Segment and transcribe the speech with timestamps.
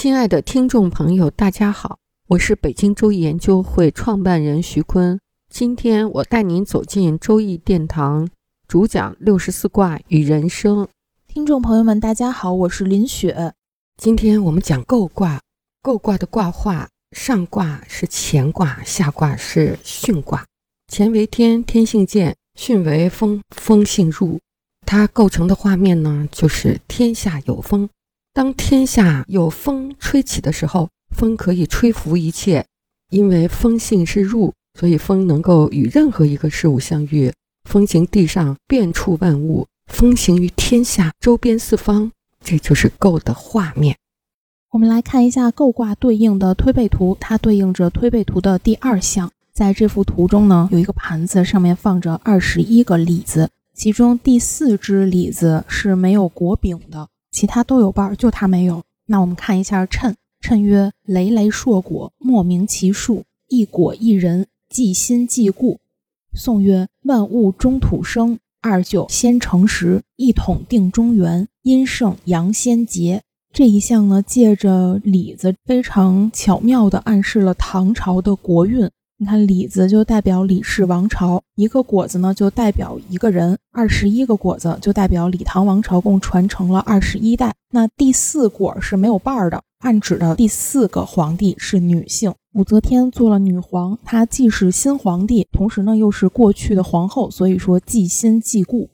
[0.00, 5.20] 亲爱的听众朋友，大家好，我是北京周易研究会创办人徐坤。
[5.50, 8.26] 今天我带您走进周易殿堂，
[8.66, 10.88] 主讲六十四卦与人生。
[11.28, 13.52] 听众朋友们，大家好，我是林雪。
[13.98, 15.42] 今天我们讲构卦，
[15.82, 20.46] 构卦的卦画，上卦是乾卦，下卦是巽卦。
[20.90, 24.40] 乾为天，天性健；巽为风，风性入。
[24.86, 27.90] 它构成的画面呢，就是天下有风。
[28.32, 32.64] 当天下有风吹起的时候，风可以吹拂一切，
[33.10, 37.32] 因为风性是入，所以风能够与任何一个事物相遇。
[37.68, 42.12] 风行地上，遍触万物；风行于天下，周边四方。
[42.42, 43.96] 这就是构的画面。
[44.70, 49.30] 我们来看一下构卦对应的推背图，它对应着推背图的第二项。
[49.52, 57.08] 在这幅图中呢，有一个盘子，上面放着二十一个李子，其中第四只李子是没有果柄的。
[57.40, 58.82] 其他都有伴儿，就他没有。
[59.06, 63.24] 那我们看一下谶，谶曰：累累硕果，莫名其数。
[63.48, 65.80] 一果一人，既心既故。
[66.34, 73.22] 宋曰：万物中土生，二九先成时，一统定中原，阴盛阳先竭。
[73.54, 78.90] 这一项呢，借着李子，非常巧妙地暗示了唐朝的国运。
[79.22, 87.52] 你看，李子就代表李氏王朝，一个果子呢就代表一个人，二十一个果子就代表李唐王朝共传承了二十一代。
[87.70, 98.88] 那第四果是没有瓣儿的，暗指的第四个皇帝是女性，武则天做了女皇，她既是新皇帝，同时呢又是过去的皇后，所以说既新既故。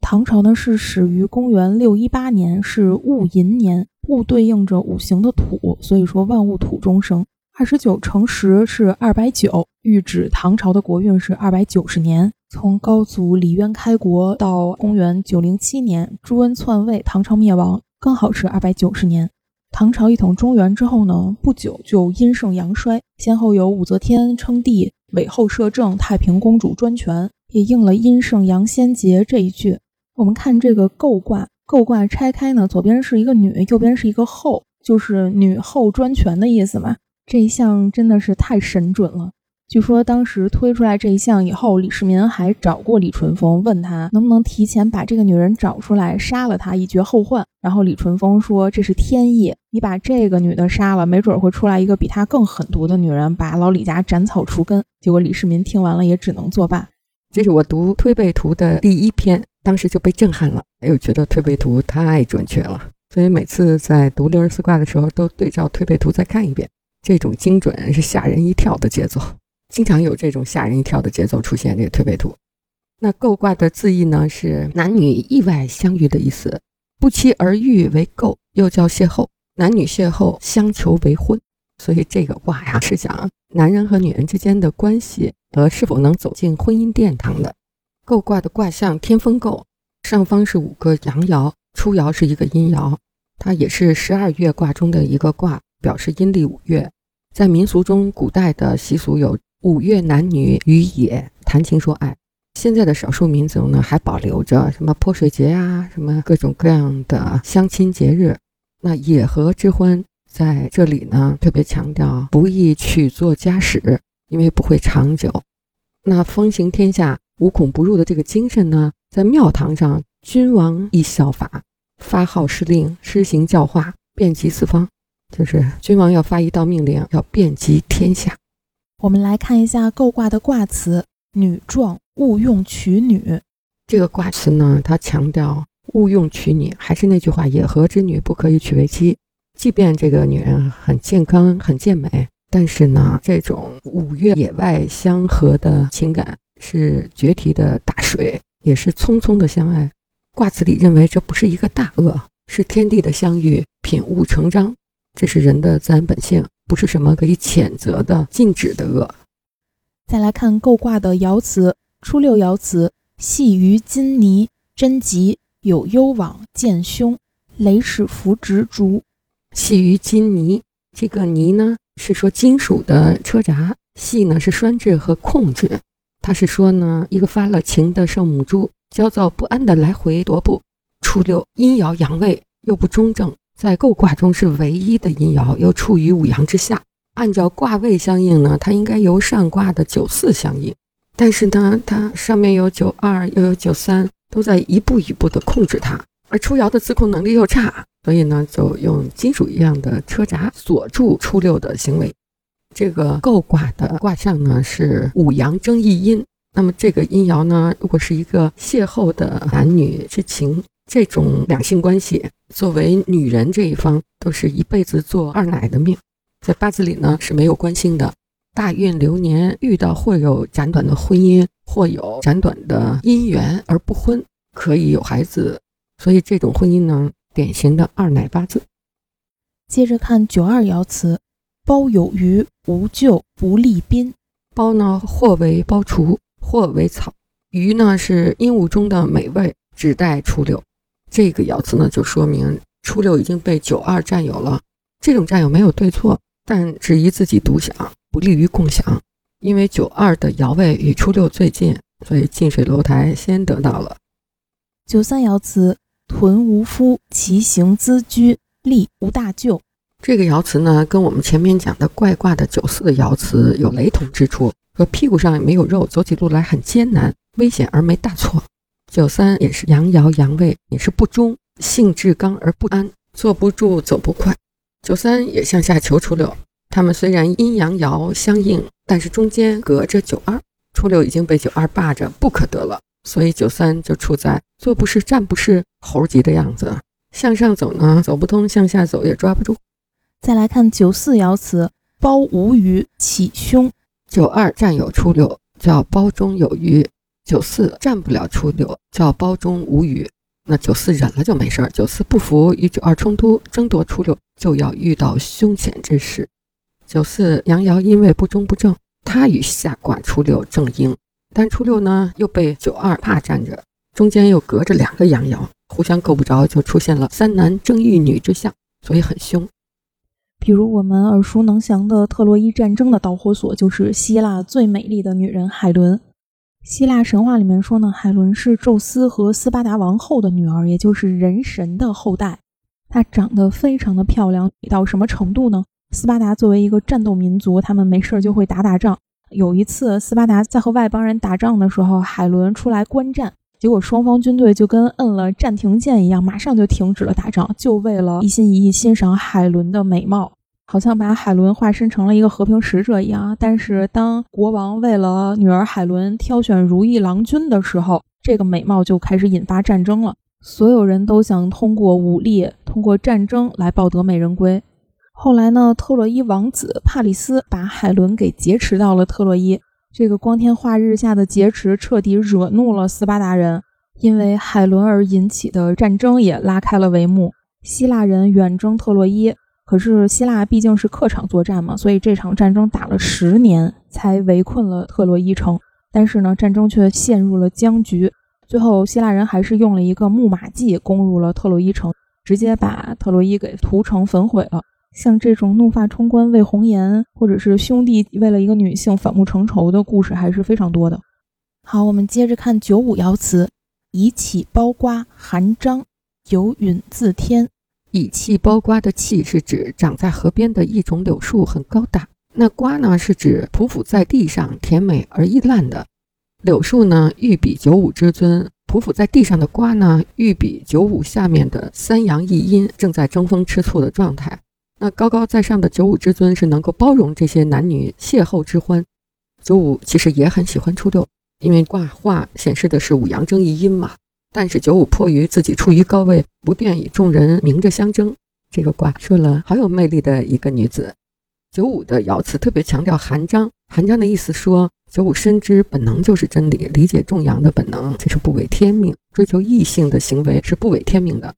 [0.00, 7.26] 唐朝呢是始于公元六一八年，是戊寅年，戊对应着五行的土，所以说万物土中生。
[7.54, 12.32] 二十九乘十是二百九，预指唐朝的国运是二百九十年。
[12.48, 19.28] 从高祖李渊开国到公元九零七年朱温篡位，唐朝灭亡，刚好是二百九十年。
[19.70, 29.78] 唐朝一统中原之后呢，不久就阴盛阳衰，先后有武则天称帝、韦后摄政、太平公主专权，也应了“阴盛阳先节”这一句。
[30.14, 36.96] 我们看这个构卦，构卦拆开呢，左边是一个女，右边是一个后，就是女后专权的意思嘛。
[37.32, 39.30] 这一项真的是太神准了。
[39.66, 47.42] 据说当时推出来这一项以后，李世民还找过李淳风，问他能不能提前把这个女人找出来，杀了她以绝后患。
[47.62, 56.86] 然后李淳风说：“这是天意，你把这个女的杀了，没准会出来一个比她更狠毒的女人，把老李家斩草除根。”结果李世民听完了也只能作罢。
[57.34, 62.90] 这是我读推背图的第一篇，当时就被震撼了，哎呦，觉得推背图太准确了。
[63.08, 66.68] 所以每次在读六十四卦的时候，都对照推背图再看一遍。
[67.02, 69.20] 这种精准是吓人一跳的节奏，
[69.68, 71.76] 经常有这种吓人一跳的节奏出现。
[71.76, 72.36] 这个推背图，
[73.00, 76.60] 那构卦的字义呢是男女意外相遇的意思，
[77.00, 79.26] 不期而遇为构，又叫邂逅，
[79.56, 81.40] 男女邂逅相求为婚。
[81.82, 87.52] 所以这个卦呀是讲男人和女人之间的关系和是否能走进婚姻殿堂的。
[88.04, 89.66] 构卦的卦象天风构，
[90.04, 92.96] 上方是五个阳爻，初爻是一个阴爻，
[93.38, 95.60] 它也是十二月卦中的一个卦。
[95.82, 96.90] 表示阴历五月，
[97.34, 102.16] 在民俗中，古代的习俗有五月男女与野谈情说爱。
[102.54, 108.36] 现在的少数民族呢，还保留着什么泼水节呀，什么各种各样的相亲节日。
[108.82, 115.42] 那野合之婚在这里呢，特别强调不宜娶做家室，因为不会长久。
[116.04, 121.62] 那风行天下，无孔不入的这个精神呢，在庙堂上，君王亦效法，
[121.98, 124.88] 发号施令，施行教化，遍及四方。
[125.32, 128.36] 就是君王要发一道命令，要遍及天下。
[129.02, 133.40] 我们来看一下构卦的卦辞：女壮，勿用娶女。
[133.86, 135.64] 这个卦辞呢，它强调
[135.94, 139.16] 勿用娶女，还是那句话，野合之女不可以娶为妻。
[139.58, 149.90] 即便这个女人很健康、很健美，但是呢，这种五月野外相合的情感是决堤的大水，也是匆匆的相爱。
[150.34, 154.74] 卦辞里认为这不是一个大恶，是天地的相遇，品物成章。
[155.14, 159.14] 这是人的自然本性，不是什么可以谴责的、禁止的恶。
[160.10, 167.16] 再来看构卦的爻辞，初六爻辞：系于金泥，贞吉，有攸往，见凶，
[167.56, 169.02] 雷齿浮直竹，
[169.54, 170.62] 系于金泥。
[170.96, 175.80] 这个泥呢，是说金属的车闸；系呢是拴制和控制。
[176.20, 180.60] 它是说呢，一个发了情的圣母猪，焦躁不安的来回踱步。
[181.00, 186.82] 初六阴爻阳位又不中正，在构卦中是唯一的阴爻，又处于五阳之下。
[187.14, 190.74] 按照卦位相应呢，它应该由上卦的九四相应。
[191.16, 195.96] 但是呢，它上面有九二，又有九三，都在一步一步的控制它。
[196.28, 202.12] 而初爻的自控能力又差，所以呢，就用金属一样的车闸锁住初六的行为。
[202.74, 206.24] 这个构卦的卦象呢是五阳争一阴，
[206.56, 215.96] 那么这个阴爻呢，如果是一个邂逅的男女之情，这种两性关系，作为女人这一方，都是一辈子做二奶的命，
[216.46, 218.12] 在八字里呢是没有官星的。
[218.52, 224.22] 大运流年遇到或有斩短的婚姻，或有斩短的姻缘而不婚，
[224.52, 225.58] 可以有孩子，
[225.96, 228.60] 所以这种婚姻呢，典型的二奶八字。
[229.68, 231.18] 接着看九二爻辞：
[231.64, 234.12] 包有余，无咎，不利宾。
[234.54, 237.12] 包呢，或为包厨，或为草；
[237.48, 240.62] 鱼呢，是鹦鹉中的美味，指代初六。
[241.12, 244.58] 这个爻辞呢，就说明初六已经被九二占有了。
[244.98, 247.76] 这种占有没有对错，但只宜自己独享。
[248.10, 248.98] 不利于共享，
[249.40, 253.96] 因为九二的爻位与初六最近，所以近水楼台先得到了。
[254.86, 255.76] 九三爻辞：
[256.08, 259.60] 屯无夫，其行资居，利无大咎。
[260.02, 268.42] 这个爻辞呢，跟我们前面讲的怪卦的九四的爻辞有雷同之处，说屁股上也没有肉，走起路来很艰难，危险而没大错。
[268.92, 274.36] 九三也是阳爻阳位，也是不忠，性质刚而不安，坐不住，走不快。
[274.82, 276.36] 九三也向下求初六。
[276.68, 280.38] 他们虽然阴阳爻相应，但是中间隔着九二，
[280.74, 282.78] 初六已经被九二霸着，不可得了。
[283.04, 286.78] 所以九三就处在坐不是站不是猴急的样子，
[287.12, 289.56] 向上走呢走不通，向下走也抓不住。
[290.20, 293.72] 再来看九四爻辞：包无鱼，起凶。
[294.06, 296.84] 九二占有初六，叫包中有余；
[297.24, 300.08] 九四占不了初六，叫包中无余。
[300.44, 306.28] 那九四忍了就没事儿，九四不服与九二冲突，争夺初六，就要遇到凶险之事。
[306.84, 308.74] 九四阳爻因为不中不正，
[309.04, 310.96] 他与下卦初六正应，
[311.32, 313.62] 但初六呢又被九二霸占着，
[313.94, 315.38] 中间又隔着两个阳爻，
[315.68, 318.52] 互相够不着，就出现了三男争一女之象，
[318.84, 319.48] 所以很凶。
[320.40, 326.00] 比如我们耳熟能详的特洛伊战争的导火索，就是希腊最美丽的女人海伦。
[326.62, 332.38] 希腊神话里面说呢，海伦是宙斯和斯巴达王后的女儿，也就是人神的后代。
[332.88, 335.64] 她长得非常的漂亮，美到什么程度呢？
[335.90, 338.96] 斯巴达作为一个战斗民族，他们没事儿就会打打仗。
[339.30, 350.32] 有一次，斯巴达在和外邦人打仗的时候，海伦出来观战，结果双方军队就跟摁了暂停键一样，马上就停止了打仗，就为了一心一意欣赏海伦的美貌，
[350.72, 353.36] 好像把海伦化身成了一个和平使者一样。
[353.38, 360.14] 但是，当国王为了女儿海伦挑选如意郎君的时候，这个美貌就开始引发战争了。
[360.40, 364.62] 所有人都想通过武力、通过战争来抱得美人归。
[365.12, 369.60] 后来呢，特洛伊王子帕里斯把海伦给劫持到了特洛伊。
[369.92, 373.62] 这个光天化日下的劫持，彻底惹怒了斯巴达人。
[374.00, 377.32] 因为海伦而引起的战争也拉开了帷幕。
[377.62, 379.34] 希腊人远征特洛伊，
[379.72, 385.58] 可是希腊毕竟是客场作战嘛，所以这场战争打了十年才围困了特洛伊城。
[385.90, 388.12] 但是呢，战争却陷入了僵局。
[388.46, 391.90] 最后，希腊人还是用了一个木马计攻入了特洛伊城，
[392.22, 394.60] 直接把特洛伊给屠城焚毁了。
[394.94, 401.00] 像这种怒发冲冠为红颜，或者是兄弟为了一个女性反目成仇的故事还是非常多的。
[401.66, 403.48] 好，我们接着看九五爻辞：
[403.92, 405.82] 以气包瓜，含章，
[406.28, 407.48] 有允自天。
[407.92, 412.08] 以气包瓜的气是指长在河边的一种柳树，很高大。
[412.34, 415.86] 那瓜呢，是指匍匐在地上，甜美而易烂的。
[416.42, 424.40] 柳树呢，欲比九五之尊；匍匐在地上的瓜呢，欲比九五下面的三阳一阴，正在争风吃醋的状态。
[424.80, 428.84] 那高高在上的九五之尊是能够包容这些男女邂逅之欢。
[429.42, 431.06] 九五其实也很喜欢初六，
[431.40, 433.92] 因为卦画显示的是五阳争一阴嘛。
[434.32, 438.14] 但是九五迫于自己处于高位，不便与众人明着相争。
[438.50, 440.94] 这个卦说了好有魅力的一个女子。
[441.50, 448.94] 九五的爻辞特别强调含章，含章的意思说九五深知本能就是真理，理解众阳的本能，这是不违天命。
[449.12, 451.34] 追求异性的行为是不违天命的。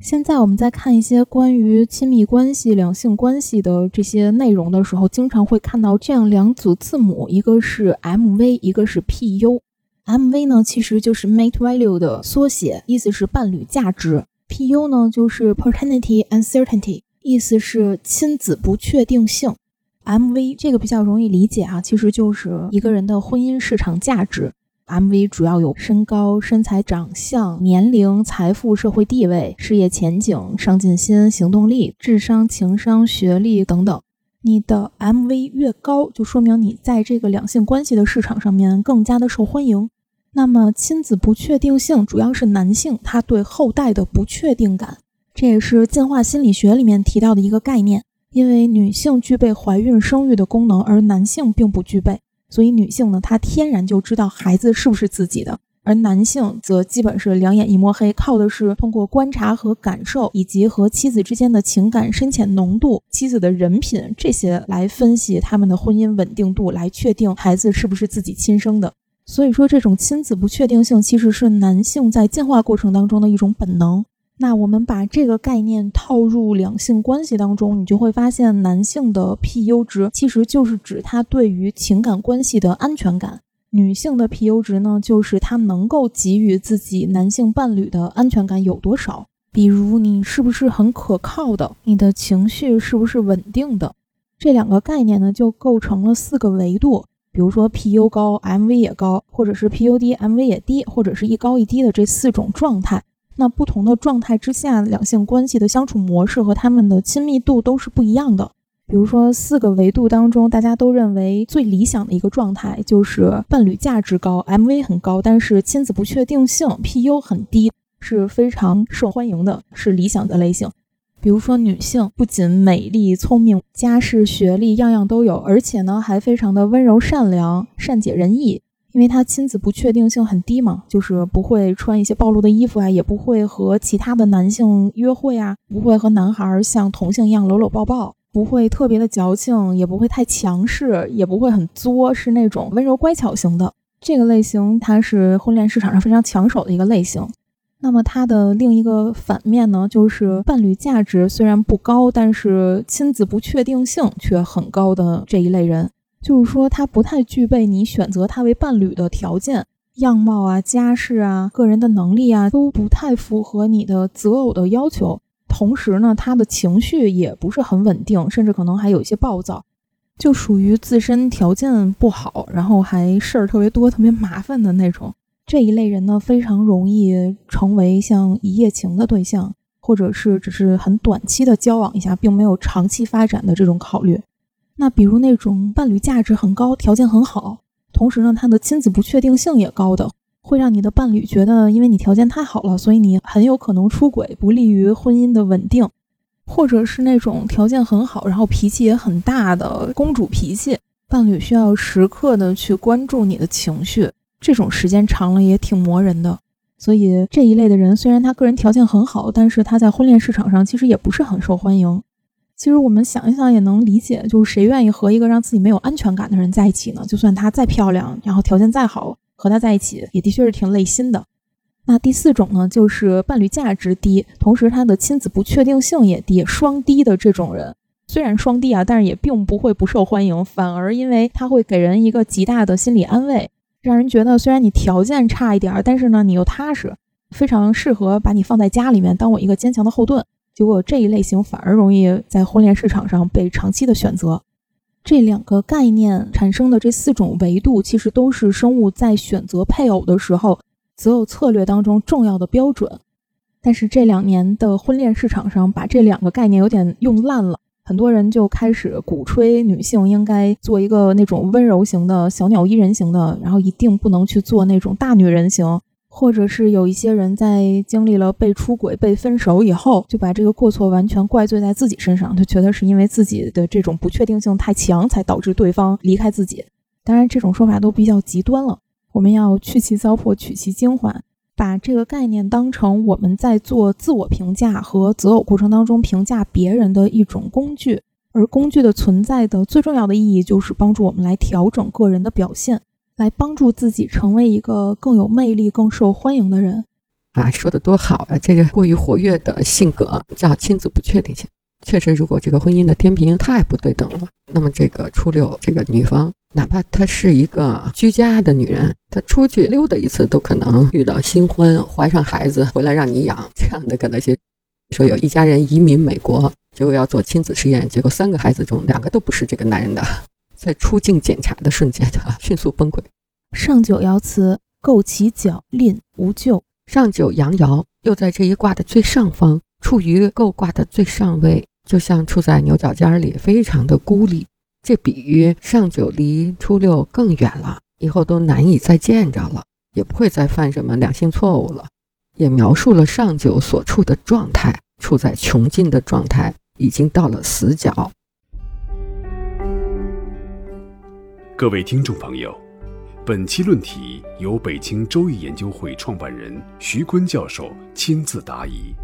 [0.00, 9.62] 现在我们在看一些关于亲密关系、两性关系的这些内容的时候，经常会看到这样两组字母，一个是 M V，一个是 P U。
[10.06, 14.24] M V 呢，其实就是 Mate Value 的缩写，意思是伴侣价值。
[14.48, 19.56] PU 呢就是 paternity uncertainty，意思是亲子不确定性。
[20.04, 24.52] MV 这个比较容易理解啊，其实就是一个人的婚姻市场价值。
[24.86, 34.00] MV 主要有身高、身材、长相、年龄、财富、社会地位、事业前景、上进心、行动力、智商、情商、学历等等。
[34.42, 39.90] 你的 MV 越高，就说明你在这个两性关系的市场上面更加的受欢迎。
[40.36, 44.98] 那么亲子不确定性主要是男性他对后代的不确定感，
[45.34, 48.04] 这也是进化心理学里面提到的一个概念。
[48.32, 52.20] 因为女性具备怀孕生育的功能，而男性并不具备。
[52.50, 68.92] 所以女性呢，她天然就知道孩子是不是自己的，而男性则基本是两眼一摸黑，靠的是通过观察和感受，以及和妻子之间的情感深浅浓度、妻子的人品这些来分析他们的婚姻稳定度，来确定孩子是不是自己亲生的。
[69.26, 74.04] 所以说，这种亲子不确定性其实是男性在进化过程当中的一种本能。
[74.38, 83.38] 那我们把这个概念套入两性关系当中，你就会发现，男性的 PU 值其实就是指他对于情感关系的安全感；
[83.70, 89.26] 女性的 PU 值呢，就是他能够给予自己男性伴侣的安全感有多少。
[89.50, 91.74] 比如，你是不是很可靠的？
[91.84, 93.94] 你的情绪是不是稳定的？
[94.38, 97.06] 这两个概念呢，就构成了四个维度。
[97.36, 103.02] 比如说，PU 高，MV 也高，或者是 PU 低，MV 也低，或者是一高一低的这四种状态。
[103.36, 108.52] 那不同的状态之下，两性关系的相处模式和他们的亲密度都是不一样的。
[108.86, 120.70] 比如说，四个维度当中，大家都认为最理想的一个状态就是伴侣价值高，MV 很高，但是亲子不确定性 PU 很低，是非常受欢迎的，是理想的类型。
[121.26, 128.62] 比如说，女性不仅美丽、聪明、家世、学历样样都有，而且呢还非常的温柔、善良、善解人意。
[128.92, 147.28] 因为她亲子不确定性很低嘛，就是不会穿一些暴露的衣服啊，也不会和其他的男性约会啊，不会和男孩像同性一样搂搂抱抱，不会特别的矫情，也不会太强势，也不会很作，是那种温柔乖巧型的这个类型，它是婚恋市场上非常抢手的一个类型。
[147.80, 155.90] 那么它的另一个反面呢，就是伴侣价值虽然不高，但是亲子不确定性却很高的这一类人。
[156.22, 159.64] 就是说，他不太具备你选择他为伴侣的条件，
[159.96, 165.20] 样貌啊、家世啊、个人的能力啊，都不太符合你的择偶的要求。
[165.46, 169.64] 同时呢，他的情绪也不是很稳定，甚至可能还有一些暴躁，
[170.18, 175.14] 就属于自身条件不好，然后还事儿特别多、特别麻烦的那种。
[175.46, 184.20] 这一类人呢，非常容易成为像一夜情的对象，或者是只是很短期的交往一下，并没有长期发展的这种考虑。
[184.74, 187.58] 那比如那种伴侣价值很高、条件很好，
[187.92, 190.10] 同时呢，他的亲子不确定性也高的，
[190.42, 195.86] 会让你的伴侣觉得，因为你条件太好了，所以你很有可能出轨，不利于婚姻的稳定；
[196.44, 200.76] 或者是那种条件很好，然后脾气也很大的公主脾气，
[201.08, 204.10] 伴侣需要时刻的去关注你的情绪，
[204.46, 206.38] 这种时间长了也挺磨人的。
[206.78, 212.00] 所以这一类的人，虽然他个人条件很好，但是他在婚恋市场上其实也不是很受欢迎。
[212.54, 217.04] 其实我们想一想也能理解，就是谁愿意和一个让自己没有安全感的人在一起呢？
[217.08, 221.24] 就算她再漂亮，然后条件再好，和他在一起也的确是挺累心的。
[221.86, 227.74] 那第四种呢，就是伴侣价值低，同时他的亲子不确定性也低，双低的这种人，
[228.06, 233.50] 虽然双低啊，但是也并不会不受欢迎，反而因为他会给人一个极大的心理安慰，
[233.86, 236.94] 让人觉得虽然你条件差一点儿，但是呢你又踏实，
[237.30, 240.24] 非常适合把你放在家里面当我一个坚强的后盾。
[240.54, 244.42] 结果这一类型反而容易在婚恋市场上被长期的选择。
[245.04, 250.58] 这两个概念产生的这四种维度，其实都是生物在选择配偶的时候
[250.96, 252.98] 择偶策略当中重要的标准。
[253.60, 265.80] 但是这两年的婚恋市场上，把这两个概念有点用烂了，很多人就开始鼓吹女性应该做一个那种温柔型的小鸟依人型的，然后一定不能去做那种大女人型。
[266.08, 276.64] 或者是有一些人在经历了被出轨、被分手以后，就把这个过错完全怪罪在自己身上，就觉得是因为自己的这种不确定性太强，才导致对方离开自己。
[277.04, 278.78] 当然，这种说法都比较极端了。
[279.12, 281.20] 我们要去其糟粕，取其精华，
[281.56, 288.02] 把这个概念当成我们在做自我评价和择偶过程当中评价别人的一种工具。
[288.32, 292.82] 而工具的存在的最重要的意义，就是帮助我们来调整个人的表现。
[293.16, 296.84] 来帮助自己成为一个更有魅力、更受欢迎的人，
[297.32, 298.36] 啊，说的多好啊！
[298.36, 301.48] 这个过于活跃的性格叫亲子不确定性。
[301.84, 314.36] 确实，如果这个婚姻的天平太不对等了，那么这个初六这个女方，哪怕她是一个居家的女人，她出去溜达一次都可能遇到新婚，怀上孩子回来让你养这样的可能性。
[314.90, 320.02] 说有一家人移民美国，结果要做亲子实验，结果三个孩子中两个都不是这个男人的，
[320.54, 323.00] 在出境检查的瞬间，他迅速崩溃。
[323.52, 334.46] 上九爻辞构其角吝无咎，上九阳爻又在这一卦的最上方，处于构卦的最上位，就像处在牛角尖里，非常的孤立。
[334.82, 339.64] 这比喻上九离初六更远了，以后都难以再见着了，
[339.94, 341.86] 也不会再犯什么两性错误了。
[342.36, 348.10] 也描述了上九所处的状态，处在穷尽的状态，已经到了死角。
[351.56, 352.54] 各位听众朋友，
[353.24, 358.94] 本期论题由北京周易研究会创办人徐坤教授亲自答疑。